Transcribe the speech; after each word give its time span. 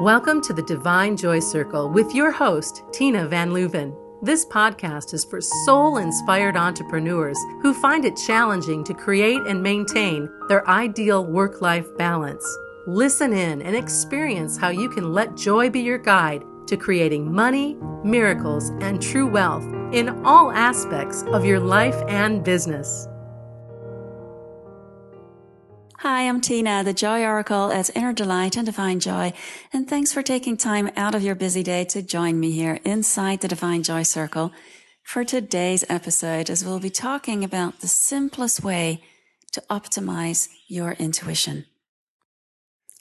Welcome 0.00 0.40
to 0.44 0.54
the 0.54 0.62
Divine 0.62 1.14
Joy 1.14 1.40
Circle 1.40 1.90
with 1.90 2.14
your 2.14 2.30
host, 2.30 2.84
Tina 2.90 3.28
Van 3.28 3.50
Leuven. 3.50 3.94
This 4.22 4.46
podcast 4.46 5.12
is 5.12 5.26
for 5.26 5.42
soul 5.42 5.98
inspired 5.98 6.56
entrepreneurs 6.56 7.36
who 7.60 7.74
find 7.74 8.06
it 8.06 8.16
challenging 8.16 8.82
to 8.84 8.94
create 8.94 9.42
and 9.46 9.62
maintain 9.62 10.26
their 10.48 10.66
ideal 10.66 11.26
work 11.26 11.60
life 11.60 11.86
balance. 11.98 12.42
Listen 12.86 13.34
in 13.34 13.60
and 13.60 13.76
experience 13.76 14.56
how 14.56 14.70
you 14.70 14.88
can 14.88 15.12
let 15.12 15.36
joy 15.36 15.68
be 15.68 15.80
your 15.80 15.98
guide 15.98 16.44
to 16.66 16.78
creating 16.78 17.30
money, 17.30 17.76
miracles, 18.02 18.70
and 18.80 19.02
true 19.02 19.26
wealth 19.26 19.66
in 19.92 20.24
all 20.24 20.50
aspects 20.50 21.24
of 21.24 21.44
your 21.44 21.60
life 21.60 22.02
and 22.08 22.42
business. 22.42 23.06
Hi, 26.02 26.26
I'm 26.26 26.40
Tina, 26.40 26.82
the 26.82 26.94
Joy 26.94 27.24
Oracle 27.24 27.70
at 27.70 27.94
Inner 27.94 28.14
Delight 28.14 28.56
and 28.56 28.64
Divine 28.64 29.00
Joy, 29.00 29.34
and 29.70 29.86
thanks 29.86 30.14
for 30.14 30.22
taking 30.22 30.56
time 30.56 30.90
out 30.96 31.14
of 31.14 31.22
your 31.22 31.34
busy 31.34 31.62
day 31.62 31.84
to 31.84 32.00
join 32.00 32.40
me 32.40 32.52
here 32.52 32.80
inside 32.86 33.42
the 33.42 33.48
Divine 33.48 33.82
Joy 33.82 34.02
Circle 34.04 34.50
for 35.02 35.24
today's 35.24 35.84
episode 35.90 36.48
as 36.48 36.64
we'll 36.64 36.80
be 36.80 36.88
talking 36.88 37.44
about 37.44 37.80
the 37.80 37.86
simplest 37.86 38.64
way 38.64 39.02
to 39.52 39.62
optimize 39.68 40.48
your 40.68 40.92
intuition. 40.92 41.66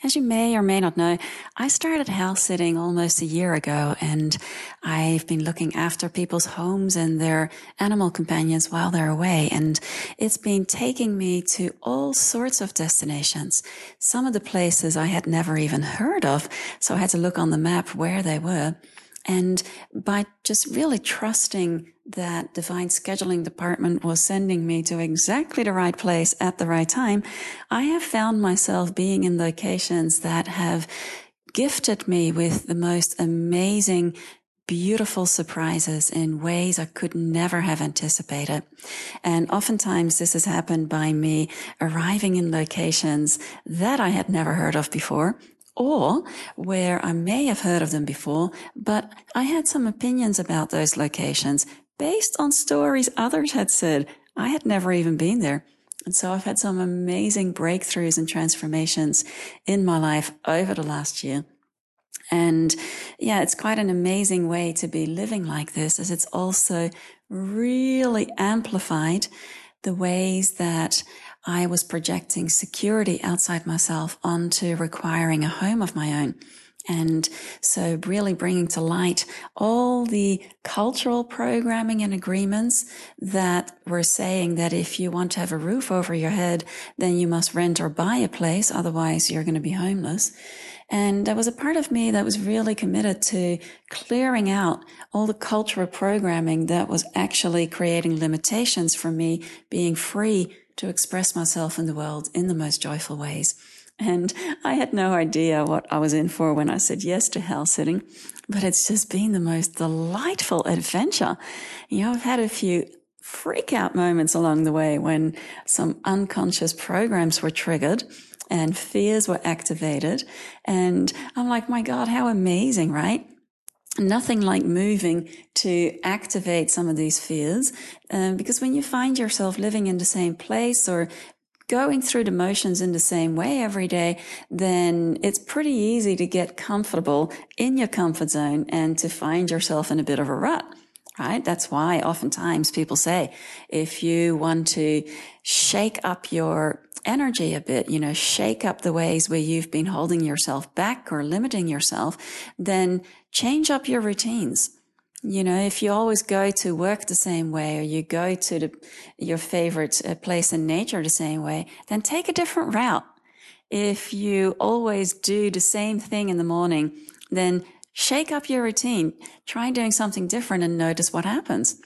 As 0.02 0.16
you 0.16 0.22
may 0.22 0.56
or 0.56 0.62
may 0.62 0.80
not 0.80 0.96
know, 0.96 1.18
I 1.58 1.68
started 1.68 2.08
house 2.08 2.42
sitting 2.42 2.78
almost 2.78 3.22
a 3.22 3.26
year 3.26 3.54
ago 3.54 3.98
and 4.00 4.38
I've 4.82 5.28
been 5.28 5.44
looking 5.44 5.76
after 5.76 6.08
people's 6.08 6.46
homes 6.46 6.96
and 6.96 7.20
their 7.20 7.50
animal 7.80 8.10
companions 8.10 8.72
while 8.72 8.92
they're 8.92 9.10
away. 9.10 9.50
And 9.52 9.78
it's 10.18 10.38
been 10.38 10.64
taking 10.64 11.18
me 11.18 11.42
to 11.54 11.72
all 11.84 12.14
sorts 12.14 12.62
of 12.62 12.74
destinations. 12.74 13.62
Some 14.00 14.26
of 14.26 14.32
the 14.32 14.40
places 14.40 14.96
I 14.96 15.08
had 15.08 15.28
never 15.28 15.58
even 15.58 15.82
heard 15.82 16.24
of. 16.26 16.48
So 16.80 16.96
I 16.96 17.00
had 17.00 17.10
to 17.10 17.18
look 17.18 17.38
on 17.38 17.50
the 17.50 17.58
map 17.58 17.94
where 17.94 18.24
they 18.24 18.40
were. 18.40 18.78
And 19.26 19.62
by 19.94 20.26
just 20.44 20.68
really 20.76 21.00
trusting 21.00 21.92
that 22.08 22.54
divine 22.54 22.88
scheduling 22.88 23.44
department 23.44 24.04
was 24.04 24.20
sending 24.20 24.66
me 24.66 24.82
to 24.84 25.00
exactly 25.00 25.64
the 25.64 25.74
right 25.74 25.98
place 25.98 26.34
at 26.40 26.58
the 26.58 26.66
right 26.66 26.90
time, 26.90 27.24
I 27.70 27.84
have 27.84 28.04
found 28.04 28.42
myself 28.42 28.96
being 28.96 29.24
in 29.24 29.38
locations 29.38 30.20
that 30.22 30.48
have 30.48 30.88
gifted 31.54 32.08
me 32.08 32.32
with 32.32 32.68
the 32.68 32.76
most 32.76 33.20
amazing 33.20 34.16
beautiful 34.70 35.26
surprises 35.26 36.12
in 36.12 36.42
ways 36.42 36.78
I 36.78 36.86
could 36.86 37.16
never 37.16 37.62
have 37.62 37.82
anticipated. 37.82 38.62
And 39.24 39.50
oftentimes 39.50 40.20
this 40.20 40.34
has 40.34 40.46
happened 40.46 40.90
by 40.90 41.12
me 41.12 41.50
arriving 41.82 42.36
in 42.36 42.52
locations 42.52 43.40
that 43.66 44.00
I 44.00 44.10
had 44.10 44.30
never 44.30 44.54
heard 44.54 44.76
of 44.76 44.92
before 44.92 45.40
or 45.80 46.24
where 46.56 47.04
I 47.04 47.14
may 47.14 47.46
have 47.46 47.62
heard 47.62 47.82
of 47.82 47.90
them 47.90 48.06
before, 48.06 48.52
but 48.76 49.12
I 49.34 49.44
had 49.44 49.68
some 49.68 49.88
opinions 49.88 50.38
about 50.38 50.70
those 50.70 50.98
locations 50.98 51.66
based 51.98 52.36
on 52.38 52.52
stories 52.52 53.10
others 53.18 53.54
had 53.54 53.72
said. 53.72 54.06
I 54.36 54.50
had 54.50 54.66
never 54.66 54.92
even 54.92 55.18
been 55.18 55.40
there. 55.40 55.66
And 56.06 56.14
so 56.14 56.32
I've 56.32 56.44
had 56.44 56.60
some 56.60 56.80
amazing 56.80 57.54
breakthroughs 57.54 58.18
and 58.18 58.28
transformations 58.28 59.24
in 59.66 59.84
my 59.84 59.98
life 59.98 60.32
over 60.46 60.74
the 60.74 60.86
last 60.86 61.24
year. 61.24 61.46
And 62.32 62.76
yeah, 63.18 63.42
it's 63.42 63.56
quite 63.56 63.80
an 63.80 63.90
amazing 63.90 64.48
way 64.48 64.74
to 64.74 64.88
be 64.88 65.06
living 65.06 65.46
like 65.46 65.74
this 65.74 66.00
as 66.00 66.12
it's 66.12 66.26
also 66.28 66.90
really 67.30 68.30
amplified 68.38 69.28
the 69.84 69.94
ways 69.94 70.54
that 70.54 71.04
I 71.46 71.66
was 71.66 71.84
projecting 71.84 72.50
security 72.50 73.22
outside 73.24 73.66
myself 73.66 74.18
onto 74.24 74.76
requiring 74.76 75.44
a 75.44 75.50
home 75.50 75.82
of 75.82 75.96
my 75.96 76.14
own. 76.14 76.36
And 76.88 77.30
so 77.62 78.00
really 78.06 78.34
bringing 78.34 78.68
to 78.70 78.82
light 78.82 79.26
all 79.56 80.06
the 80.06 80.42
cultural 80.64 81.24
programming 81.24 82.02
and 82.02 82.14
agreements 82.14 82.86
that 83.20 83.78
were 83.86 84.02
saying 84.02 84.56
that 84.56 84.74
if 84.74 85.00
you 85.00 85.12
want 85.12 85.32
to 85.34 85.40
have 85.40 85.52
a 85.52 85.58
roof 85.58 85.92
over 85.92 86.14
your 86.14 86.32
head, 86.32 86.64
then 86.98 87.18
you 87.18 87.28
must 87.28 87.54
rent 87.54 87.80
or 87.80 87.90
buy 87.90 88.16
a 88.16 88.30
place. 88.30 88.72
Otherwise 88.72 89.30
you're 89.30 89.44
going 89.44 89.54
to 89.54 89.60
be 89.60 89.72
homeless. 89.72 90.32
And 90.90 91.28
there 91.28 91.36
was 91.36 91.46
a 91.46 91.52
part 91.52 91.78
of 91.78 91.92
me 91.92 92.10
that 92.10 92.26
was 92.26 92.40
really 92.40 92.74
committed 92.74 93.22
to 93.24 93.60
clearing 93.92 94.50
out 94.50 94.84
all 95.14 95.28
the 95.28 95.36
cultural 95.36 95.86
programming 95.86 96.66
that 96.66 96.88
was 96.88 97.06
actually 97.14 97.68
creating 97.68 98.20
limitations 98.20 98.96
for 98.96 99.12
me 99.12 99.44
being 99.70 99.94
free 99.94 100.56
to 100.80 100.88
express 100.88 101.36
myself 101.36 101.78
in 101.78 101.88
the 101.88 101.94
world 101.94 102.30
in 102.34 102.48
the 102.48 102.54
most 102.54 102.82
joyful 102.82 103.18
ways. 103.18 103.56
And 104.00 104.34
I 104.64 104.76
had 104.76 104.94
no 104.94 105.12
idea 105.12 105.66
what 105.66 105.86
I 105.92 105.98
was 105.98 106.14
in 106.14 106.30
for 106.30 106.54
when 106.54 106.70
I 106.70 106.78
said 106.78 107.04
yes 107.04 107.28
to 107.30 107.42
house 107.42 107.72
sitting, 107.72 108.02
but 108.48 108.64
it's 108.64 108.88
just 108.88 109.12
been 109.12 109.34
the 109.34 109.42
most 109.42 109.76
delightful 109.76 110.64
adventure. 110.64 111.38
You 111.90 112.06
know, 112.06 112.12
I've 112.14 112.24
had 112.24 112.40
a 112.40 112.48
few 112.48 112.90
freak 113.22 113.74
out 113.74 113.94
moments 113.94 114.34
along 114.34 114.64
the 114.64 114.72
way 114.72 114.98
when 114.98 115.36
some 115.66 116.00
unconscious 116.06 116.72
programs 116.72 117.42
were 117.42 117.52
triggered 117.52 118.06
and 118.50 118.78
fears 118.78 119.28
were 119.28 119.42
activated. 119.44 120.24
And 120.64 121.12
I'm 121.36 121.50
like, 121.50 121.68
my 121.68 121.82
God, 121.82 122.08
how 122.08 122.30
amazing, 122.30 122.94
right? 122.94 123.28
Nothing 124.00 124.42
like 124.42 124.64
moving 124.64 125.30
to 125.56 126.00
activate 126.04 126.72
some 126.72 126.88
of 126.88 126.96
these 126.96 127.20
fears. 127.20 127.74
Um, 128.12 128.38
because 128.38 128.62
when 128.62 128.74
you 128.74 128.84
find 128.84 129.18
yourself 129.18 129.58
living 129.58 129.88
in 129.88 129.98
the 129.98 130.06
same 130.06 130.36
place 130.36 130.88
or 130.88 131.10
going 131.68 132.02
through 132.02 132.26
the 132.26 132.32
motions 132.32 132.82
in 132.82 132.92
the 132.92 133.00
same 133.00 133.36
way 133.36 133.62
every 133.62 133.88
day, 133.88 134.20
then 134.50 135.18
it's 135.24 135.40
pretty 135.40 135.72
easy 135.72 136.16
to 136.16 136.26
get 136.26 136.58
comfortable 136.58 137.32
in 137.58 137.78
your 137.78 137.88
comfort 137.88 138.32
zone 138.32 138.66
and 138.70 138.98
to 138.98 139.08
find 139.08 139.50
yourself 139.50 139.92
in 139.92 140.00
a 140.00 140.04
bit 140.04 140.20
of 140.20 140.28
a 140.28 140.36
rut. 140.36 140.66
Right? 141.18 141.44
That's 141.44 141.70
why 141.70 142.00
oftentimes 142.00 142.72
people 142.72 142.96
say 142.96 143.34
if 143.68 144.04
you 144.04 144.38
want 144.38 144.68
to 144.70 145.04
shake 145.44 146.00
up 146.02 146.32
your 146.32 146.82
energy 147.06 147.54
a 147.54 147.62
bit, 147.62 147.90
you 147.90 148.00
know, 148.00 148.14
shake 148.14 148.66
up 148.66 148.82
the 148.82 148.94
ways 148.94 149.30
where 149.30 149.40
you've 149.40 149.72
been 149.72 149.88
holding 149.88 150.22
yourself 150.22 150.74
back 150.76 151.12
or 151.12 151.24
limiting 151.24 151.68
yourself, 151.68 152.18
then 152.58 153.02
change 153.32 153.70
up 153.70 153.88
your 153.88 154.02
routines. 154.02 154.72
You 155.22 155.44
know, 155.44 155.60
if 155.60 155.84
you 155.84 155.92
always 155.92 156.22
go 156.24 156.50
to 156.52 156.76
work 156.76 157.06
the 157.06 157.16
same 157.16 157.52
way 157.52 157.78
or 157.78 157.82
you 157.82 158.02
go 158.04 158.36
to 158.36 158.60
the, 158.60 158.72
your 159.18 159.38
favorite 159.38 160.02
uh, 160.06 160.16
place 160.16 160.54
in 160.54 160.66
nature 160.66 161.04
the 161.04 161.10
same 161.10 161.44
way, 161.44 161.68
then 161.88 162.02
take 162.02 162.30
a 162.30 162.34
different 162.34 162.74
route. 162.74 163.06
If 163.70 164.14
you 164.14 164.56
always 164.60 165.14
do 165.14 165.52
the 165.52 165.60
same 165.60 166.00
thing 166.00 166.30
in 166.30 166.38
the 166.38 166.44
morning, 166.44 166.94
then 167.30 167.66
shake 167.92 168.32
up 168.32 168.50
your 168.50 168.64
routine. 168.64 169.14
Try 169.46 169.72
doing 169.72 169.92
something 169.92 170.28
different 170.28 170.64
and 170.64 170.78
notice 170.78 171.12
what 171.12 171.26
happens. 171.26 171.82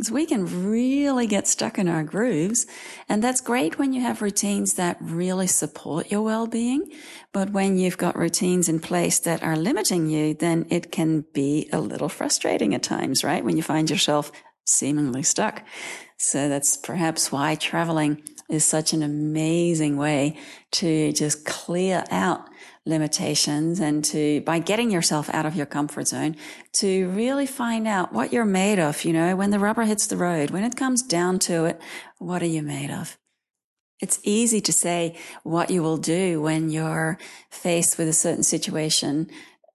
So 0.00 0.14
we 0.14 0.26
can 0.26 0.70
really 0.70 1.26
get 1.26 1.48
stuck 1.48 1.78
in 1.78 1.88
our 1.88 2.04
grooves. 2.04 2.66
And 3.08 3.24
that's 3.24 3.40
great 3.40 3.78
when 3.78 3.92
you 3.92 4.00
have 4.02 4.22
routines 4.22 4.74
that 4.74 4.96
really 5.00 5.46
support 5.46 6.10
your 6.10 6.22
well-being. 6.22 6.92
But 7.32 7.50
when 7.50 7.78
you've 7.78 7.98
got 7.98 8.16
routines 8.16 8.68
in 8.68 8.80
place 8.80 9.18
that 9.20 9.42
are 9.42 9.56
limiting 9.56 10.08
you, 10.08 10.34
then 10.34 10.66
it 10.70 10.92
can 10.92 11.24
be 11.32 11.68
a 11.72 11.80
little 11.80 12.08
frustrating 12.08 12.74
at 12.74 12.82
times, 12.82 13.24
right? 13.24 13.44
When 13.44 13.56
you 13.56 13.62
find 13.62 13.90
yourself 13.90 14.30
seemingly 14.64 15.22
stuck. 15.22 15.64
So 16.18 16.48
that's 16.48 16.76
perhaps 16.76 17.32
why 17.32 17.54
traveling 17.54 18.22
is 18.50 18.64
such 18.64 18.92
an 18.92 19.02
amazing 19.02 19.96
way 19.96 20.36
to 20.72 21.12
just 21.12 21.44
clear 21.44 22.04
out 22.10 22.48
limitations 22.84 23.80
and 23.80 24.04
to, 24.06 24.40
by 24.42 24.58
getting 24.58 24.90
yourself 24.90 25.28
out 25.34 25.46
of 25.46 25.54
your 25.54 25.66
comfort 25.66 26.08
zone, 26.08 26.36
to 26.74 27.08
really 27.10 27.46
find 27.46 27.86
out 27.86 28.12
what 28.12 28.32
you're 28.32 28.44
made 28.44 28.78
of. 28.78 29.04
You 29.04 29.12
know, 29.12 29.36
when 29.36 29.50
the 29.50 29.58
rubber 29.58 29.82
hits 29.82 30.06
the 30.06 30.16
road, 30.16 30.50
when 30.50 30.64
it 30.64 30.76
comes 30.76 31.02
down 31.02 31.38
to 31.40 31.64
it, 31.66 31.80
what 32.18 32.42
are 32.42 32.46
you 32.46 32.62
made 32.62 32.90
of? 32.90 33.18
It's 34.00 34.20
easy 34.22 34.60
to 34.60 34.72
say 34.72 35.16
what 35.42 35.70
you 35.70 35.82
will 35.82 35.96
do 35.96 36.40
when 36.40 36.70
you're 36.70 37.18
faced 37.50 37.98
with 37.98 38.08
a 38.08 38.12
certain 38.12 38.44
situation 38.44 39.28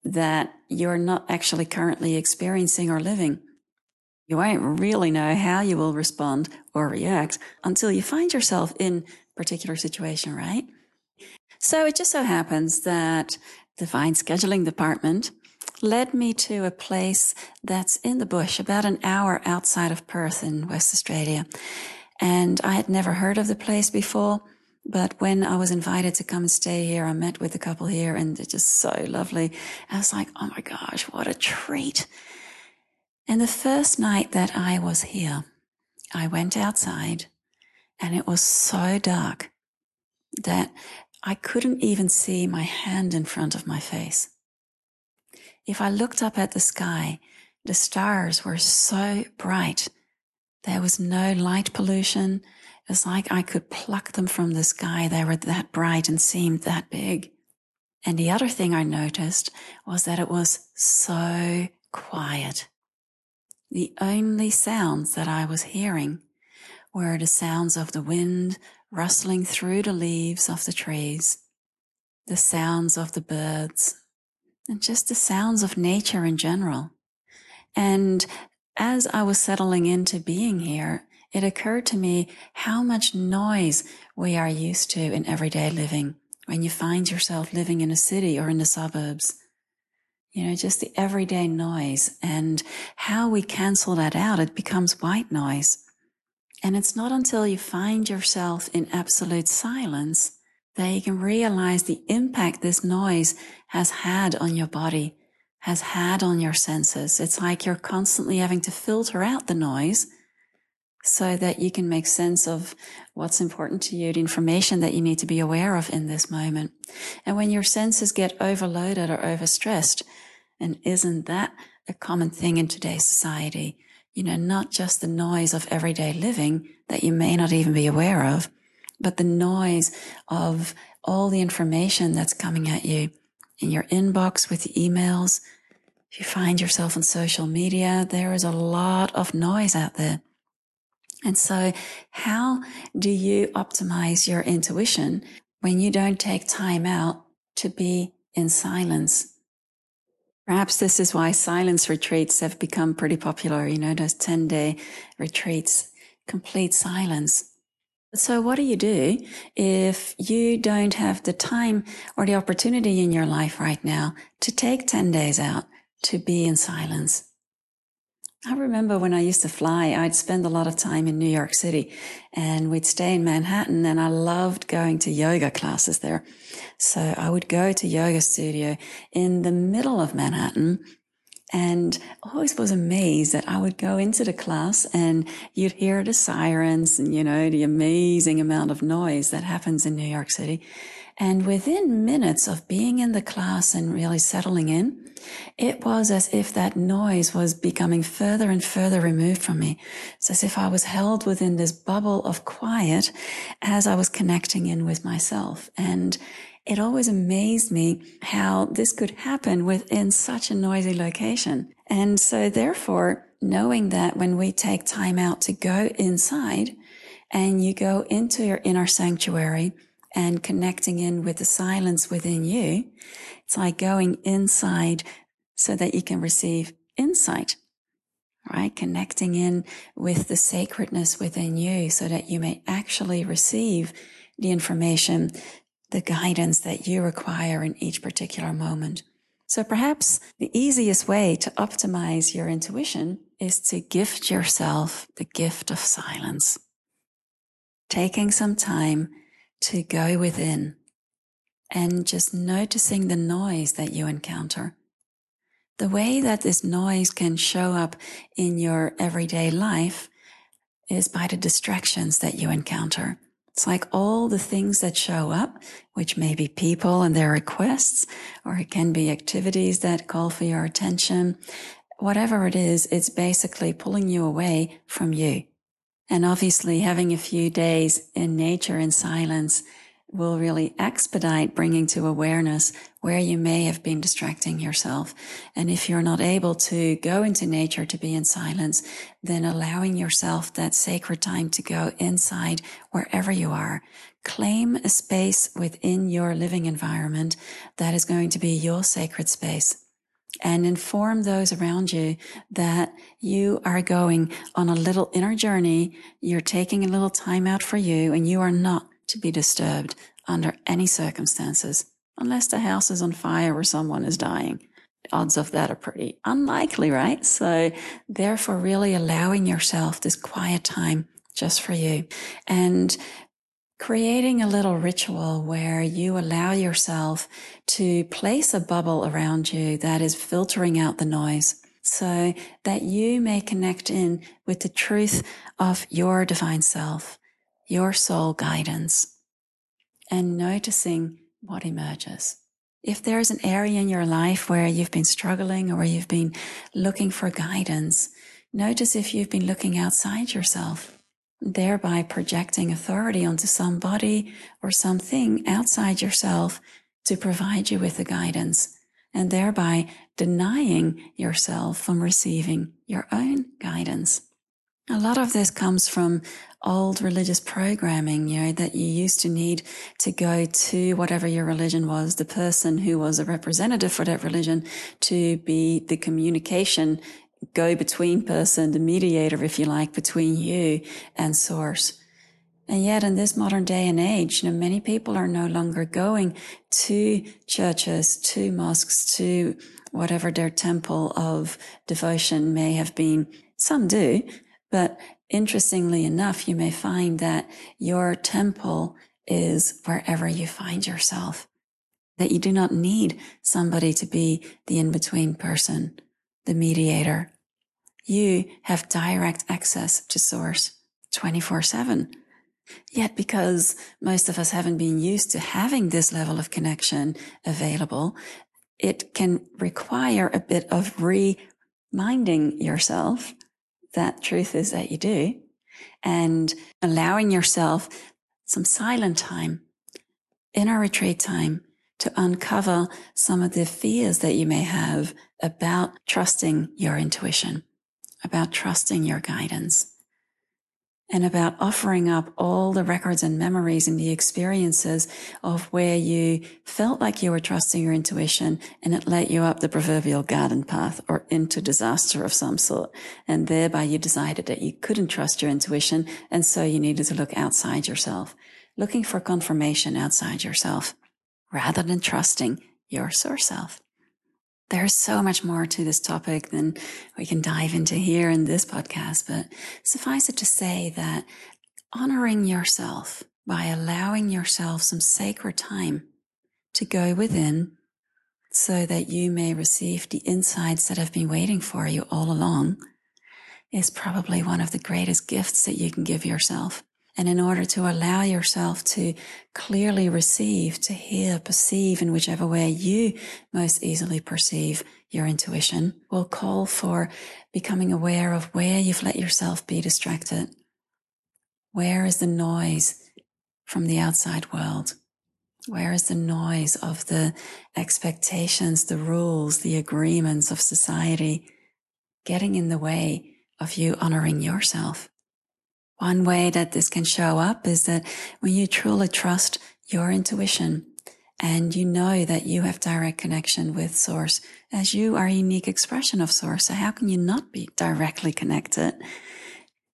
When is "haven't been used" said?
414.49-415.30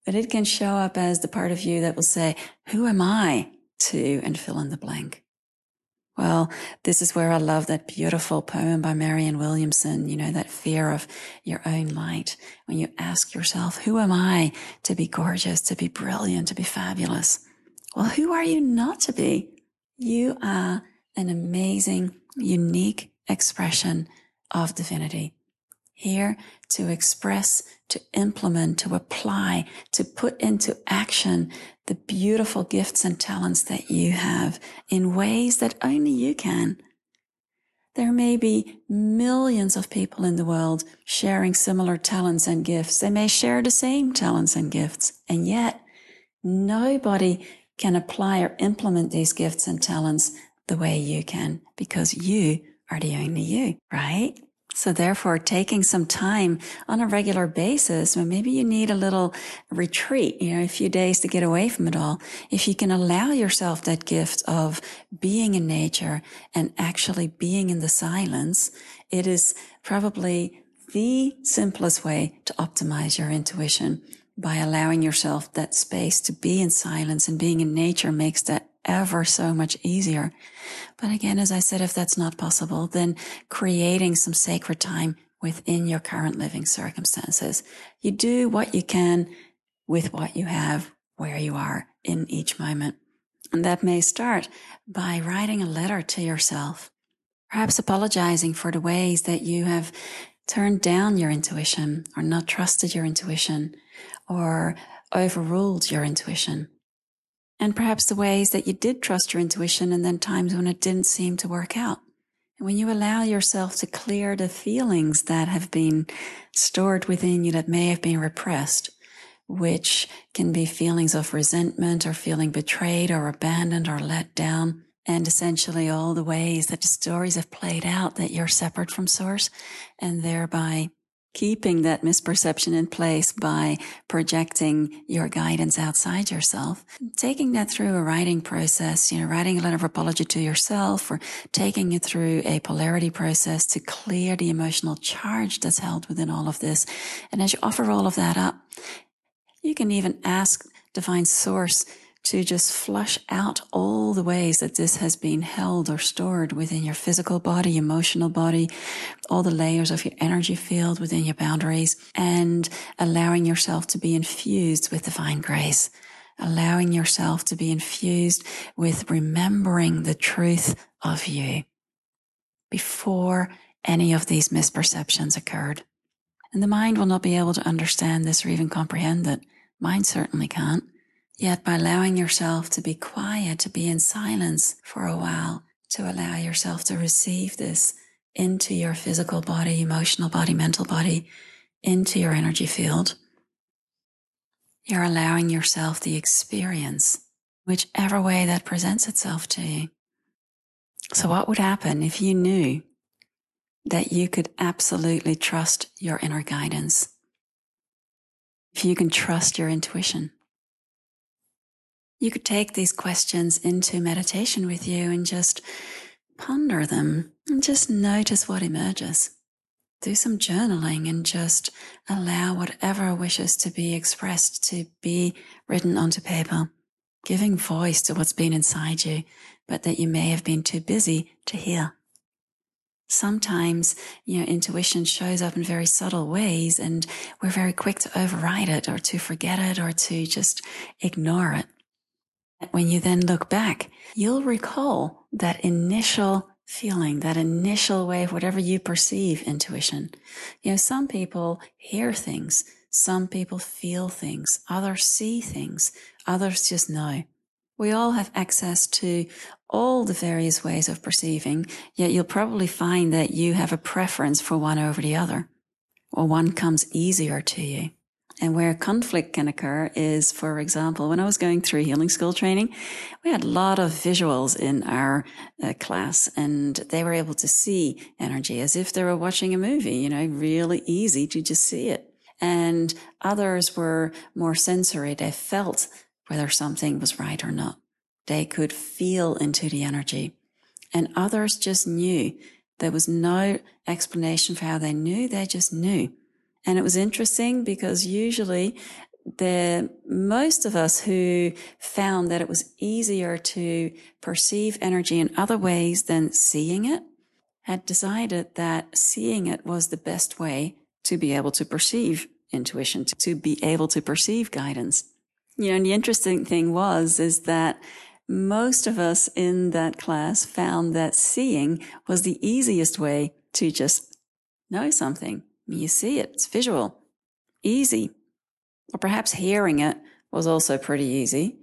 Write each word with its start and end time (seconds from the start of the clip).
But 0.05 0.15
it 0.15 0.29
can 0.29 0.43
show 0.45 0.75
up 0.75 0.97
as 0.97 1.19
the 1.19 1.27
part 1.27 1.51
of 1.51 1.61
you 1.61 1.81
that 1.81 1.95
will 1.95 2.03
say, 2.03 2.35
who 2.69 2.87
am 2.87 3.01
I 3.01 3.51
to 3.79 4.21
and 4.23 4.37
fill 4.37 4.59
in 4.59 4.69
the 4.69 4.77
blank? 4.77 5.23
Well, 6.19 6.51
this 6.83 7.01
is 7.01 7.15
where 7.15 7.31
I 7.31 7.37
love 7.37 7.67
that 7.67 7.87
beautiful 7.87 8.41
poem 8.41 8.81
by 8.81 8.93
Marianne 8.93 9.39
Williamson, 9.39 10.09
you 10.09 10.17
know, 10.17 10.33
that 10.33 10.49
fear 10.49 10.91
of 10.91 11.07
your 11.45 11.61
own 11.65 11.87
light. 11.87 12.35
When 12.65 12.77
you 12.77 12.89
ask 12.97 13.33
yourself, 13.33 13.77
who 13.77 13.99
am 13.99 14.11
I 14.11 14.51
to 14.83 14.95
be 14.95 15.07
gorgeous, 15.07 15.61
to 15.61 15.77
be 15.77 15.87
brilliant, 15.87 16.49
to 16.49 16.55
be 16.55 16.63
fabulous? 16.63 17.39
Well, 17.95 18.09
who 18.09 18.33
are 18.33 18.43
you 18.43 18.59
not 18.59 18.99
to 19.01 19.13
be? 19.13 19.63
You 19.95 20.35
are 20.43 20.83
an 21.15 21.29
amazing, 21.29 22.17
unique 22.35 23.13
expression 23.29 24.09
of 24.51 24.75
divinity 24.75 25.38
here 25.99 26.37
to 26.69 26.87
express, 26.87 27.61
to 27.89 27.99
implement, 28.13 28.79
to 28.79 28.95
apply, 28.95 29.65
to 29.91 30.05
put 30.05 30.39
into 30.39 30.77
action 30.87 31.51
the 31.87 31.95
beautiful 31.95 32.63
gifts 32.63 33.03
and 33.03 33.19
talents 33.19 33.63
that 33.63 33.89
you 33.89 34.13
have 34.13 34.61
in 34.87 35.13
ways 35.13 35.57
that 35.57 35.75
only 35.81 36.11
you 36.11 36.33
can. 36.33 36.77
There 37.95 38.13
may 38.13 38.37
be 38.37 38.79
millions 38.87 39.75
of 39.75 39.89
people 39.89 40.23
in 40.23 40.37
the 40.37 40.45
world 40.45 40.85
sharing 41.03 41.53
similar 41.53 41.97
talents 41.97 42.47
and 42.47 42.63
gifts. 42.63 43.01
They 43.01 43.09
may 43.09 43.27
share 43.27 43.61
the 43.61 43.69
same 43.69 44.13
talents 44.13 44.55
and 44.55 44.71
gifts, 44.71 45.19
and 45.27 45.45
yet 45.45 45.81
nobody 46.41 47.45
can 47.77 47.97
apply 47.97 48.39
or 48.39 48.55
implement 48.59 49.11
these 49.11 49.33
gifts 49.33 49.67
and 49.67 49.83
talents 49.83 50.31
the 50.69 50.77
way 50.77 50.97
you 50.97 51.25
can 51.25 51.59
because 51.75 52.13
you 52.13 52.61
are 52.89 53.01
the 53.01 53.15
only 53.17 53.41
you, 53.41 53.77
right? 53.91 54.39
So 54.79 54.93
therefore, 54.93 55.37
taking 55.39 55.83
some 55.83 56.05
time 56.05 56.57
on 56.87 57.01
a 57.01 57.05
regular 57.05 57.47
basis, 57.47 58.15
when 58.15 58.29
maybe 58.29 58.49
you 58.49 58.63
need 58.63 58.89
a 58.89 58.95
little 58.95 59.33
retreat, 59.69 60.41
you 60.41 60.55
know, 60.55 60.63
a 60.63 60.69
few 60.69 60.87
days 60.87 61.19
to 61.19 61.27
get 61.27 61.43
away 61.43 61.67
from 61.67 61.89
it 61.89 61.97
all. 61.97 62.21
If 62.49 62.65
you 62.65 62.73
can 62.73 62.89
allow 62.89 63.31
yourself 63.31 63.81
that 63.81 64.05
gift 64.05 64.41
of 64.47 64.79
being 65.19 65.53
in 65.53 65.67
nature 65.67 66.21
and 66.55 66.71
actually 66.77 67.27
being 67.27 67.69
in 67.69 67.79
the 67.79 67.89
silence, 67.89 68.71
it 69.09 69.27
is 69.27 69.53
probably 69.83 70.63
the 70.93 71.35
simplest 71.43 72.05
way 72.05 72.39
to 72.45 72.53
optimize 72.53 73.17
your 73.17 73.29
intuition 73.29 74.01
by 74.37 74.55
allowing 74.55 75.01
yourself 75.01 75.51
that 75.55 75.75
space 75.75 76.21
to 76.21 76.31
be 76.31 76.61
in 76.61 76.69
silence 76.69 77.27
and 77.27 77.37
being 77.37 77.59
in 77.59 77.73
nature 77.73 78.13
makes 78.13 78.43
that 78.43 78.68
ever 78.85 79.23
so 79.23 79.53
much 79.53 79.77
easier. 79.83 80.31
But 80.97 81.11
again, 81.11 81.39
as 81.39 81.51
I 81.51 81.59
said, 81.59 81.81
if 81.81 81.93
that's 81.93 82.17
not 82.17 82.37
possible, 82.37 82.87
then 82.87 83.15
creating 83.49 84.15
some 84.15 84.33
sacred 84.33 84.79
time 84.79 85.17
within 85.41 85.87
your 85.87 85.99
current 85.99 86.37
living 86.37 86.65
circumstances. 86.65 87.63
You 88.01 88.11
do 88.11 88.49
what 88.49 88.75
you 88.75 88.83
can 88.83 89.29
with 89.87 90.13
what 90.13 90.35
you 90.35 90.45
have 90.45 90.91
where 91.17 91.37
you 91.37 91.55
are 91.55 91.87
in 92.03 92.29
each 92.29 92.59
moment. 92.59 92.95
And 93.51 93.65
that 93.65 93.83
may 93.83 94.01
start 94.01 94.47
by 94.87 95.21
writing 95.23 95.61
a 95.61 95.65
letter 95.65 96.01
to 96.01 96.21
yourself, 96.21 96.91
perhaps 97.49 97.79
apologizing 97.79 98.53
for 98.53 98.71
the 98.71 98.79
ways 98.79 99.23
that 99.23 99.41
you 99.41 99.65
have 99.65 99.91
turned 100.47 100.81
down 100.81 101.17
your 101.17 101.31
intuition 101.31 102.05
or 102.15 102.23
not 102.23 102.47
trusted 102.47 102.93
your 102.93 103.05
intuition 103.05 103.75
or 104.27 104.75
overruled 105.13 105.89
your 105.89 106.03
intuition 106.03 106.69
and 107.59 107.75
perhaps 107.75 108.05
the 108.05 108.15
ways 108.15 108.51
that 108.51 108.67
you 108.67 108.73
did 108.73 109.01
trust 109.01 109.33
your 109.33 109.41
intuition 109.41 109.91
and 109.91 110.05
then 110.05 110.19
times 110.19 110.55
when 110.55 110.67
it 110.67 110.81
didn't 110.81 111.05
seem 111.05 111.37
to 111.37 111.47
work 111.47 111.75
out. 111.75 111.99
And 112.57 112.65
when 112.65 112.77
you 112.77 112.91
allow 112.91 113.23
yourself 113.23 113.75
to 113.77 113.87
clear 113.87 114.35
the 114.35 114.49
feelings 114.49 115.23
that 115.23 115.47
have 115.47 115.71
been 115.71 116.07
stored 116.53 117.05
within 117.05 117.43
you 117.43 117.51
that 117.53 117.67
may 117.67 117.87
have 117.87 118.01
been 118.01 118.19
repressed, 118.19 118.89
which 119.47 120.07
can 120.33 120.51
be 120.51 120.65
feelings 120.65 121.15
of 121.15 121.33
resentment 121.33 122.05
or 122.05 122.13
feeling 122.13 122.51
betrayed 122.51 123.11
or 123.11 123.27
abandoned 123.27 123.87
or 123.87 123.99
let 123.99 124.35
down, 124.35 124.85
and 125.05 125.27
essentially 125.27 125.89
all 125.89 126.13
the 126.13 126.23
ways 126.23 126.67
that 126.67 126.81
the 126.81 126.87
stories 126.87 127.35
have 127.35 127.49
played 127.49 127.85
out 127.85 128.15
that 128.15 128.31
you're 128.31 128.47
separate 128.47 128.91
from 128.91 129.07
source 129.07 129.49
and 129.97 130.21
thereby 130.21 130.89
keeping 131.33 131.83
that 131.83 132.01
misperception 132.01 132.73
in 132.73 132.87
place 132.87 133.31
by 133.31 133.77
projecting 134.07 135.03
your 135.07 135.27
guidance 135.29 135.77
outside 135.77 136.31
yourself, 136.31 136.83
taking 137.15 137.51
that 137.51 137.69
through 137.69 137.95
a 137.95 138.01
writing 138.01 138.41
process, 138.41 139.11
you 139.11 139.19
know, 139.19 139.27
writing 139.27 139.59
a 139.59 139.61
letter 139.61 139.75
of 139.75 139.83
apology 139.83 140.25
to 140.25 140.39
yourself 140.39 141.11
or 141.11 141.19
taking 141.51 141.91
it 141.91 142.03
through 142.03 142.41
a 142.45 142.59
polarity 142.61 143.09
process 143.09 143.65
to 143.65 143.79
clear 143.79 144.35
the 144.35 144.49
emotional 144.49 144.95
charge 144.95 145.59
that's 145.59 145.79
held 145.79 146.07
within 146.07 146.29
all 146.29 146.47
of 146.49 146.59
this. 146.59 146.85
And 147.31 147.41
as 147.41 147.53
you 147.53 147.59
offer 147.61 147.89
all 147.89 148.07
of 148.07 148.15
that 148.15 148.37
up, 148.37 148.57
you 149.61 149.75
can 149.75 149.91
even 149.91 150.19
ask 150.23 150.65
divine 150.93 151.25
source 151.25 151.85
to 152.29 152.43
just 152.43 152.71
flush 152.71 153.17
out 153.29 153.59
all 153.73 154.13
the 154.13 154.21
ways 154.21 154.59
that 154.59 154.75
this 154.75 154.97
has 154.97 155.15
been 155.15 155.41
held 155.41 155.89
or 155.89 155.97
stored 155.97 156.53
within 156.53 156.83
your 156.83 156.93
physical 156.93 157.39
body, 157.39 157.75
emotional 157.75 158.29
body, 158.29 158.69
all 159.31 159.41
the 159.41 159.49
layers 159.49 159.89
of 159.89 160.05
your 160.05 160.13
energy 160.19 160.53
field 160.53 160.99
within 160.99 161.23
your 161.23 161.33
boundaries 161.33 161.95
and 162.13 162.69
allowing 162.99 163.47
yourself 163.47 163.87
to 163.87 163.97
be 163.97 164.13
infused 164.13 164.91
with 164.91 165.05
divine 165.05 165.41
grace, 165.41 165.89
allowing 166.37 166.91
yourself 166.91 167.43
to 167.43 167.55
be 167.55 167.71
infused 167.71 168.45
with 168.77 169.09
remembering 169.09 170.03
the 170.03 170.13
truth 170.13 170.75
of 171.01 171.25
you 171.25 171.63
before 172.69 173.49
any 173.83 174.13
of 174.13 174.27
these 174.27 174.49
misperceptions 174.49 175.35
occurred. 175.35 175.81
And 176.53 176.61
the 176.61 176.67
mind 176.67 176.99
will 176.99 177.07
not 177.07 177.23
be 177.23 177.35
able 177.35 177.55
to 177.55 177.67
understand 177.67 178.25
this 178.25 178.45
or 178.45 178.49
even 178.49 178.69
comprehend 178.69 179.25
it. 179.25 179.41
Mine 179.79 180.03
certainly 180.03 180.47
can't. 180.47 180.83
Yet 181.39 181.63
by 181.63 181.75
allowing 181.75 182.17
yourself 182.17 182.69
to 182.71 182.81
be 182.81 182.93
quiet, 182.93 183.59
to 183.59 183.69
be 183.69 183.87
in 183.87 184.01
silence 184.01 184.75
for 184.83 185.07
a 185.07 185.15
while, 185.15 185.63
to 185.91 186.11
allow 186.11 186.35
yourself 186.35 186.83
to 186.85 186.97
receive 186.97 187.55
this 187.55 187.93
into 188.35 188.73
your 188.73 188.93
physical 188.93 189.39
body, 189.39 189.81
emotional 189.81 190.27
body, 190.27 190.53
mental 190.53 190.83
body, 190.83 191.29
into 191.81 192.19
your 192.19 192.33
energy 192.33 192.65
field, 192.65 193.15
you're 194.83 195.03
allowing 195.03 195.49
yourself 195.49 196.01
the 196.01 196.17
experience, 196.17 197.21
whichever 197.65 198.21
way 198.21 198.45
that 198.45 198.65
presents 198.65 199.07
itself 199.07 199.47
to 199.47 199.61
you. 199.61 199.89
So 201.13 201.29
what 201.29 201.47
would 201.47 201.57
happen 201.57 202.03
if 202.03 202.21
you 202.21 202.35
knew 202.35 202.83
that 203.85 204.11
you 204.11 204.27
could 204.27 204.49
absolutely 204.59 205.35
trust 205.35 205.89
your 205.99 206.17
inner 206.17 206.43
guidance? 206.43 207.09
If 208.73 208.83
you 208.83 208.93
can 208.93 209.09
trust 209.09 209.57
your 209.57 209.69
intuition? 209.69 210.31
You 212.19 212.29
could 212.29 212.43
take 212.43 212.73
these 212.73 212.91
questions 212.91 213.57
into 213.57 214.01
meditation 214.01 214.67
with 214.67 214.87
you 214.87 215.09
and 215.11 215.25
just 215.25 215.61
ponder 216.37 216.85
them 216.85 217.31
and 217.47 217.63
just 217.63 217.89
notice 217.89 218.47
what 218.47 218.61
emerges. 218.61 219.31
Do 220.01 220.15
some 220.15 220.37
journaling 220.37 221.09
and 221.09 221.25
just 221.25 221.69
allow 222.09 222.53
whatever 222.53 223.13
wishes 223.15 223.55
to 223.57 223.71
be 223.71 223.95
expressed 223.95 224.63
to 224.69 224.85
be 225.01 225.33
written 225.67 225.97
onto 225.97 226.21
paper, 226.21 226.71
giving 227.25 227.57
voice 227.57 228.01
to 228.03 228.13
what's 228.13 228.33
been 228.33 228.53
inside 228.53 229.03
you, 229.05 229.23
but 229.67 229.83
that 229.83 229.99
you 229.99 230.07
may 230.07 230.29
have 230.29 230.43
been 230.43 230.63
too 230.63 230.79
busy 230.79 231.33
to 231.45 231.57
hear. 231.57 231.95
Sometimes, 233.09 233.95
you 234.23 234.39
know, 234.39 234.45
intuition 234.45 235.03
shows 235.03 235.41
up 235.41 235.57
in 235.57 235.63
very 235.63 235.85
subtle 235.85 236.27
ways 236.27 236.79
and 236.79 237.05
we're 237.41 237.49
very 237.49 237.73
quick 237.73 237.99
to 237.99 238.19
override 238.19 238.69
it 238.69 238.87
or 238.87 238.99
to 238.99 239.17
forget 239.17 239.57
it 239.59 239.79
or 239.79 239.91
to 239.91 240.25
just 240.25 240.61
ignore 241.01 241.53
it. 241.53 241.65
When 242.71 242.89
you 242.89 242.99
then 242.99 243.21
look 243.21 243.49
back, 243.49 243.89
you'll 244.15 244.43
recall 244.43 245.27
that 245.31 245.63
initial 245.63 246.49
feeling, 246.65 247.21
that 247.21 247.37
initial 247.37 248.05
way 248.05 248.23
of 248.23 248.33
whatever 248.33 248.59
you 248.59 248.79
perceive 248.79 249.41
intuition. 249.43 250.11
You 250.61 250.71
know, 250.71 250.77
some 250.77 251.07
people 251.07 251.61
hear 251.77 252.13
things, 252.13 252.65
some 252.89 253.27
people 253.27 253.59
feel 253.59 254.09
things, 254.09 254.59
others 254.69 255.05
see 255.05 255.41
things, 255.41 255.91
others 256.27 256.67
just 256.67 256.89
know. 256.89 257.23
We 257.77 257.91
all 257.91 258.11
have 258.11 258.29
access 258.35 258.87
to 258.87 259.25
all 259.69 260.03
the 260.03 260.13
various 260.13 260.63
ways 260.63 260.89
of 260.89 261.01
perceiving, 261.01 261.65
yet 261.95 262.11
you'll 262.11 262.25
probably 262.25 262.67
find 262.67 263.13
that 263.13 263.31
you 263.31 263.53
have 263.53 263.71
a 263.71 263.77
preference 263.77 264.41
for 264.41 264.57
one 264.57 264.77
over 264.77 265.01
the 265.01 265.15
other, 265.15 265.49
or 266.11 266.25
one 266.25 266.51
comes 266.51 266.85
easier 266.93 267.39
to 267.41 267.61
you. 267.61 267.91
And 268.41 268.55
where 268.55 268.73
conflict 268.73 269.33
can 269.33 269.49
occur 269.49 269.91
is, 269.95 270.31
for 270.31 270.59
example, 270.59 271.09
when 271.09 271.19
I 271.19 271.25
was 271.25 271.37
going 271.37 271.61
through 271.61 271.83
healing 271.83 272.07
school 272.07 272.31
training, 272.31 272.73
we 273.23 273.31
had 273.31 273.43
a 273.43 273.47
lot 273.47 273.79
of 273.79 273.91
visuals 273.91 274.57
in 274.57 274.83
our 274.83 275.25
uh, 275.61 275.73
class 275.79 276.29
and 276.37 276.77
they 276.89 277.03
were 277.03 277.13
able 277.13 277.33
to 277.33 277.47
see 277.49 278.13
energy 278.17 278.61
as 278.61 278.77
if 278.77 278.93
they 278.93 279.03
were 279.03 279.17
watching 279.17 279.53
a 279.53 279.57
movie, 279.57 279.97
you 279.97 280.09
know, 280.09 280.25
really 280.25 280.81
easy 280.85 281.27
to 281.27 281.41
just 281.41 281.65
see 281.65 281.89
it. 281.89 282.13
And 282.39 282.93
others 283.21 283.75
were 283.75 284.13
more 284.33 284.55
sensory. 284.55 285.13
They 285.13 285.31
felt 285.31 285.89
whether 286.27 286.47
something 286.47 286.99
was 286.99 287.19
right 287.19 287.43
or 287.43 287.51
not. 287.51 287.77
They 288.27 288.45
could 288.45 288.71
feel 288.71 289.35
into 289.35 289.67
the 289.67 289.83
energy. 289.83 290.37
And 290.93 291.09
others 291.15 291.57
just 291.57 291.87
knew. 291.87 292.37
There 292.77 292.91
was 292.91 293.09
no 293.09 293.59
explanation 293.85 294.55
for 294.55 294.65
how 294.65 294.77
they 294.77 294.93
knew. 294.93 295.27
They 295.27 295.45
just 295.45 295.73
knew. 295.73 296.13
And 296.65 296.77
it 296.77 296.83
was 296.83 296.95
interesting 296.95 297.63
because 297.63 298.05
usually 298.05 298.75
the 299.37 299.89
most 300.07 300.65
of 300.65 300.75
us 300.75 301.01
who 301.01 301.53
found 301.79 302.31
that 302.31 302.41
it 302.41 302.49
was 302.49 302.73
easier 302.79 303.37
to 303.37 303.91
perceive 304.21 304.77
energy 304.81 305.19
in 305.19 305.33
other 305.37 305.57
ways 305.57 306.03
than 306.03 306.31
seeing 306.31 306.85
it 306.85 307.03
had 307.63 307.85
decided 307.85 308.55
that 308.55 308.97
seeing 308.97 309.47
it 309.47 309.65
was 309.65 309.87
the 309.87 309.97
best 309.97 310.39
way 310.39 310.75
to 311.03 311.17
be 311.17 311.33
able 311.33 311.51
to 311.51 311.65
perceive 311.65 312.27
intuition, 312.51 313.05
to 313.05 313.35
be 313.35 313.63
able 313.63 313.87
to 313.87 314.01
perceive 314.01 314.51
guidance. 314.51 315.03
You 315.57 315.69
know, 315.69 315.75
and 315.75 315.85
the 315.85 315.93
interesting 315.93 316.45
thing 316.45 316.73
was, 316.73 317.19
is 317.19 317.41
that 317.41 317.81
most 318.27 318.87
of 318.87 318.97
us 318.97 319.27
in 319.35 319.71
that 319.71 319.97
class 319.97 320.45
found 320.45 320.95
that 320.95 321.15
seeing 321.15 321.85
was 322.07 322.21
the 322.21 322.39
easiest 322.47 322.97
way 322.97 323.33
to 323.53 323.71
just 323.71 324.17
know 324.69 324.89
something. 324.89 325.43
You 325.71 325.87
see 325.87 326.19
it, 326.19 326.31
it's 326.33 326.47
visual, 326.47 326.97
easy. 327.63 328.11
Or 328.93 328.97
perhaps 328.97 329.33
hearing 329.33 329.79
it 329.79 329.97
was 330.31 330.47
also 330.47 330.77
pretty 330.77 331.05
easy. 331.05 331.57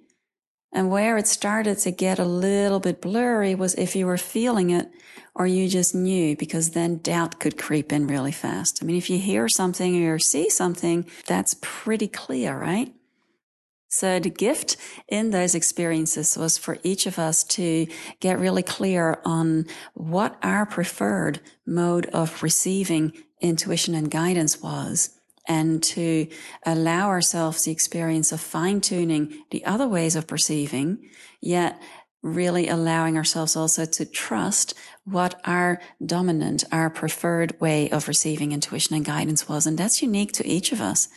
And 0.72 0.90
where 0.90 1.16
it 1.16 1.26
started 1.26 1.78
to 1.78 1.90
get 1.90 2.18
a 2.18 2.24
little 2.24 2.80
bit 2.80 3.00
blurry 3.00 3.54
was 3.54 3.74
if 3.74 3.96
you 3.96 4.06
were 4.06 4.18
feeling 4.18 4.70
it 4.70 4.90
or 5.34 5.46
you 5.46 5.68
just 5.68 5.94
knew, 5.94 6.36
because 6.36 6.70
then 6.70 6.98
doubt 6.98 7.40
could 7.40 7.58
creep 7.58 7.92
in 7.92 8.06
really 8.06 8.32
fast. 8.32 8.78
I 8.80 8.86
mean, 8.86 8.96
if 8.96 9.10
you 9.10 9.18
hear 9.18 9.48
something 9.48 10.04
or 10.06 10.18
see 10.18 10.50
something, 10.50 11.06
that's 11.26 11.56
pretty 11.60 12.08
clear, 12.08 12.56
right? 12.58 12.92
So 13.88 14.18
the 14.18 14.30
gift 14.30 14.76
in 15.08 15.30
those 15.30 15.54
experiences 15.54 16.36
was 16.36 16.58
for 16.58 16.78
each 16.82 17.06
of 17.06 17.18
us 17.18 17.44
to 17.44 17.86
get 18.20 18.38
really 18.38 18.62
clear 18.62 19.20
on 19.24 19.66
what 19.94 20.36
our 20.42 20.66
preferred 20.66 21.40
mode 21.66 22.06
of 22.06 22.42
receiving 22.42 23.12
intuition 23.40 23.94
and 23.94 24.10
guidance 24.10 24.62
was 24.62 25.10
and 25.48 25.82
to 25.82 26.26
allow 26.64 27.08
ourselves 27.08 27.64
the 27.64 27.72
experience 27.72 28.32
of 28.32 28.40
fine 28.40 28.80
tuning 28.80 29.44
the 29.50 29.64
other 29.64 29.86
ways 29.86 30.16
of 30.16 30.26
perceiving, 30.26 31.08
yet 31.40 31.80
really 32.22 32.68
allowing 32.68 33.16
ourselves 33.16 33.54
also 33.54 33.84
to 33.84 34.04
trust 34.04 34.74
what 35.04 35.40
our 35.44 35.80
dominant, 36.04 36.64
our 36.72 36.90
preferred 36.90 37.58
way 37.60 37.88
of 37.90 38.08
receiving 38.08 38.50
intuition 38.50 38.96
and 38.96 39.04
guidance 39.04 39.48
was. 39.48 39.66
And 39.66 39.78
that's 39.78 40.02
unique 40.02 40.32
to 40.32 40.46
each 40.46 40.72
of 40.72 40.80
us. 40.80 41.08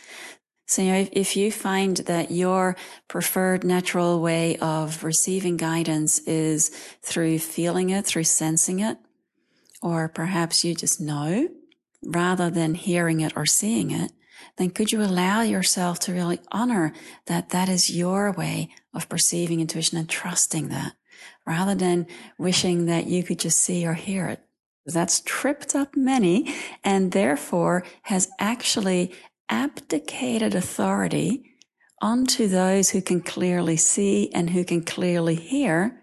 So, 0.66 0.82
you 0.82 0.92
know, 0.92 0.98
if, 0.98 1.08
if 1.10 1.36
you 1.36 1.50
find 1.50 1.96
that 1.96 2.30
your 2.30 2.76
preferred 3.08 3.64
natural 3.64 4.20
way 4.20 4.56
of 4.58 5.02
receiving 5.02 5.56
guidance 5.56 6.20
is 6.20 6.68
through 7.02 7.40
feeling 7.40 7.90
it, 7.90 8.06
through 8.06 8.24
sensing 8.24 8.78
it, 8.78 8.96
or 9.82 10.08
perhaps 10.08 10.64
you 10.64 10.76
just 10.76 11.00
know 11.00 11.48
rather 12.02 12.50
than 12.50 12.74
hearing 12.74 13.20
it 13.20 13.32
or 13.36 13.46
seeing 13.46 13.90
it, 13.90 14.12
then 14.56 14.70
could 14.70 14.92
you 14.92 15.02
allow 15.02 15.42
yourself 15.42 15.98
to 16.00 16.12
really 16.12 16.40
honor 16.50 16.92
that 17.26 17.50
that 17.50 17.68
is 17.68 17.90
your 17.90 18.32
way 18.32 18.70
of 18.94 19.08
perceiving 19.08 19.60
intuition 19.60 19.98
and 19.98 20.08
trusting 20.08 20.68
that 20.68 20.94
rather 21.46 21.74
than 21.74 22.06
wishing 22.38 22.86
that 22.86 23.06
you 23.06 23.22
could 23.22 23.38
just 23.38 23.58
see 23.58 23.86
or 23.86 23.94
hear 23.94 24.26
it? 24.26 24.40
That's 24.86 25.22
tripped 25.24 25.74
up 25.74 25.96
many 25.96 26.54
and 26.82 27.12
therefore 27.12 27.84
has 28.02 28.28
actually 28.38 29.12
abdicated 29.48 30.54
authority 30.54 31.44
onto 32.00 32.48
those 32.48 32.90
who 32.90 33.02
can 33.02 33.20
clearly 33.20 33.76
see 33.76 34.30
and 34.32 34.50
who 34.50 34.64
can 34.64 34.82
clearly 34.82 35.34
hear 35.34 36.00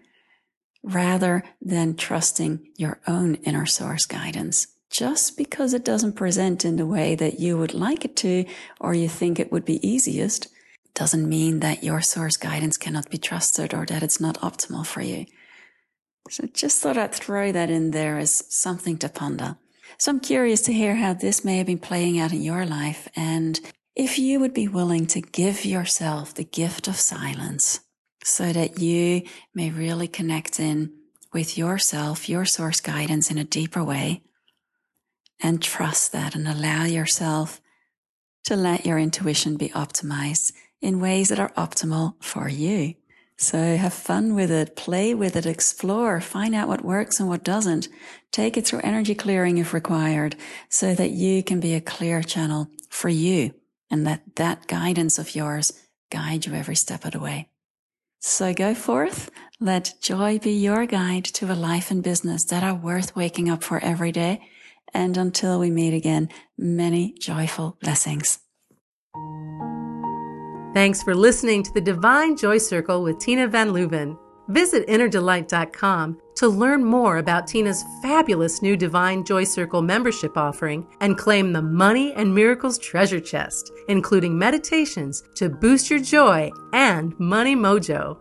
rather 0.82 1.42
than 1.60 1.96
trusting 1.96 2.72
your 2.76 3.00
own 3.06 3.34
inner 3.36 3.66
source 3.66 4.06
guidance. 4.06 4.68
Just 4.90 5.36
because 5.36 5.74
it 5.74 5.84
doesn't 5.84 6.14
present 6.14 6.64
in 6.64 6.76
the 6.76 6.86
way 6.86 7.14
that 7.14 7.38
you 7.38 7.58
would 7.58 7.74
like 7.74 8.04
it 8.04 8.16
to, 8.16 8.44
or 8.80 8.94
you 8.94 9.08
think 9.08 9.38
it 9.38 9.52
would 9.52 9.64
be 9.64 9.86
easiest, 9.86 10.48
doesn't 10.94 11.28
mean 11.28 11.60
that 11.60 11.84
your 11.84 12.00
source 12.00 12.36
guidance 12.36 12.76
cannot 12.76 13.10
be 13.10 13.18
trusted 13.18 13.74
or 13.74 13.86
that 13.86 14.02
it's 14.02 14.20
not 14.20 14.40
optimal 14.40 14.84
for 14.86 15.02
you. 15.02 15.26
So 16.30 16.46
just 16.52 16.82
thought 16.82 16.98
I'd 16.98 17.14
throw 17.14 17.52
that 17.52 17.70
in 17.70 17.92
there 17.92 18.18
as 18.18 18.44
something 18.48 18.98
to 18.98 19.08
ponder. 19.08 19.56
So 19.98 20.10
I'm 20.10 20.20
curious 20.20 20.60
to 20.62 20.72
hear 20.72 20.96
how 20.96 21.14
this 21.14 21.44
may 21.44 21.58
have 21.58 21.66
been 21.66 21.78
playing 21.78 22.18
out 22.18 22.32
in 22.32 22.42
your 22.42 22.66
life 22.66 23.08
and 23.16 23.60
if 23.98 24.16
you 24.16 24.38
would 24.38 24.54
be 24.54 24.68
willing 24.68 25.06
to 25.08 25.20
give 25.20 25.64
yourself 25.64 26.32
the 26.32 26.44
gift 26.44 26.86
of 26.86 26.94
silence 26.94 27.80
so 28.22 28.52
that 28.52 28.78
you 28.78 29.22
may 29.54 29.70
really 29.70 30.06
connect 30.06 30.60
in 30.60 30.92
with 31.32 31.58
yourself, 31.58 32.28
your 32.28 32.44
source 32.44 32.80
guidance 32.80 33.28
in 33.28 33.38
a 33.38 33.44
deeper 33.44 33.82
way 33.82 34.22
and 35.40 35.62
trust 35.62 36.12
that 36.12 36.34
and 36.34 36.46
allow 36.48 36.84
yourself 36.84 37.60
to 38.44 38.56
let 38.56 38.86
your 38.86 38.98
intuition 38.98 39.56
be 39.56 39.68
optimized 39.70 40.52
in 40.80 41.00
ways 41.00 41.28
that 41.28 41.40
are 41.40 41.50
optimal 41.50 42.14
for 42.20 42.48
you. 42.48 42.94
So 43.36 43.76
have 43.76 43.94
fun 43.94 44.34
with 44.34 44.50
it, 44.50 44.74
play 44.74 45.14
with 45.14 45.36
it, 45.36 45.46
explore, 45.46 46.20
find 46.20 46.54
out 46.54 46.66
what 46.66 46.84
works 46.84 47.20
and 47.20 47.28
what 47.28 47.44
doesn't. 47.44 47.88
Take 48.32 48.56
it 48.56 48.66
through 48.66 48.80
energy 48.82 49.14
clearing 49.14 49.58
if 49.58 49.72
required 49.72 50.34
so 50.68 50.94
that 50.94 51.10
you 51.10 51.44
can 51.44 51.60
be 51.60 51.74
a 51.74 51.80
clear 51.80 52.22
channel 52.22 52.68
for 52.90 53.08
you 53.08 53.54
and 53.90 54.02
let 54.02 54.36
that 54.36 54.66
guidance 54.66 55.18
of 55.18 55.36
yours 55.36 55.72
guide 56.10 56.46
you 56.46 56.54
every 56.54 56.74
step 56.74 57.04
of 57.04 57.12
the 57.12 57.20
way. 57.20 57.48
So 58.18 58.52
go 58.52 58.74
forth. 58.74 59.30
Let 59.60 59.94
joy 60.00 60.38
be 60.38 60.52
your 60.52 60.86
guide 60.86 61.24
to 61.24 61.52
a 61.52 61.54
life 61.54 61.90
and 61.92 62.02
business 62.02 62.44
that 62.46 62.64
are 62.64 62.74
worth 62.74 63.14
waking 63.14 63.48
up 63.48 63.62
for 63.62 63.78
every 63.78 64.10
day. 64.10 64.40
And 64.94 65.16
until 65.16 65.58
we 65.58 65.70
meet 65.70 65.94
again, 65.94 66.28
many 66.56 67.14
joyful 67.18 67.76
blessings. 67.80 68.40
Thanks 70.74 71.02
for 71.02 71.14
listening 71.14 71.62
to 71.62 71.72
the 71.72 71.80
Divine 71.80 72.36
Joy 72.36 72.58
Circle 72.58 73.02
with 73.02 73.18
Tina 73.18 73.48
Van 73.48 73.70
Leuven. 73.70 74.16
Visit 74.48 74.86
innerdelight.com 74.86 76.18
to 76.36 76.48
learn 76.48 76.84
more 76.84 77.18
about 77.18 77.46
Tina's 77.46 77.84
fabulous 78.00 78.62
new 78.62 78.76
Divine 78.76 79.24
Joy 79.24 79.44
Circle 79.44 79.82
membership 79.82 80.36
offering 80.36 80.86
and 81.00 81.18
claim 81.18 81.52
the 81.52 81.62
Money 81.62 82.12
and 82.14 82.34
Miracles 82.34 82.78
treasure 82.78 83.20
chest, 83.20 83.72
including 83.88 84.38
meditations 84.38 85.22
to 85.34 85.48
boost 85.48 85.90
your 85.90 86.00
joy 86.00 86.50
and 86.72 87.18
money 87.18 87.56
mojo. 87.56 88.16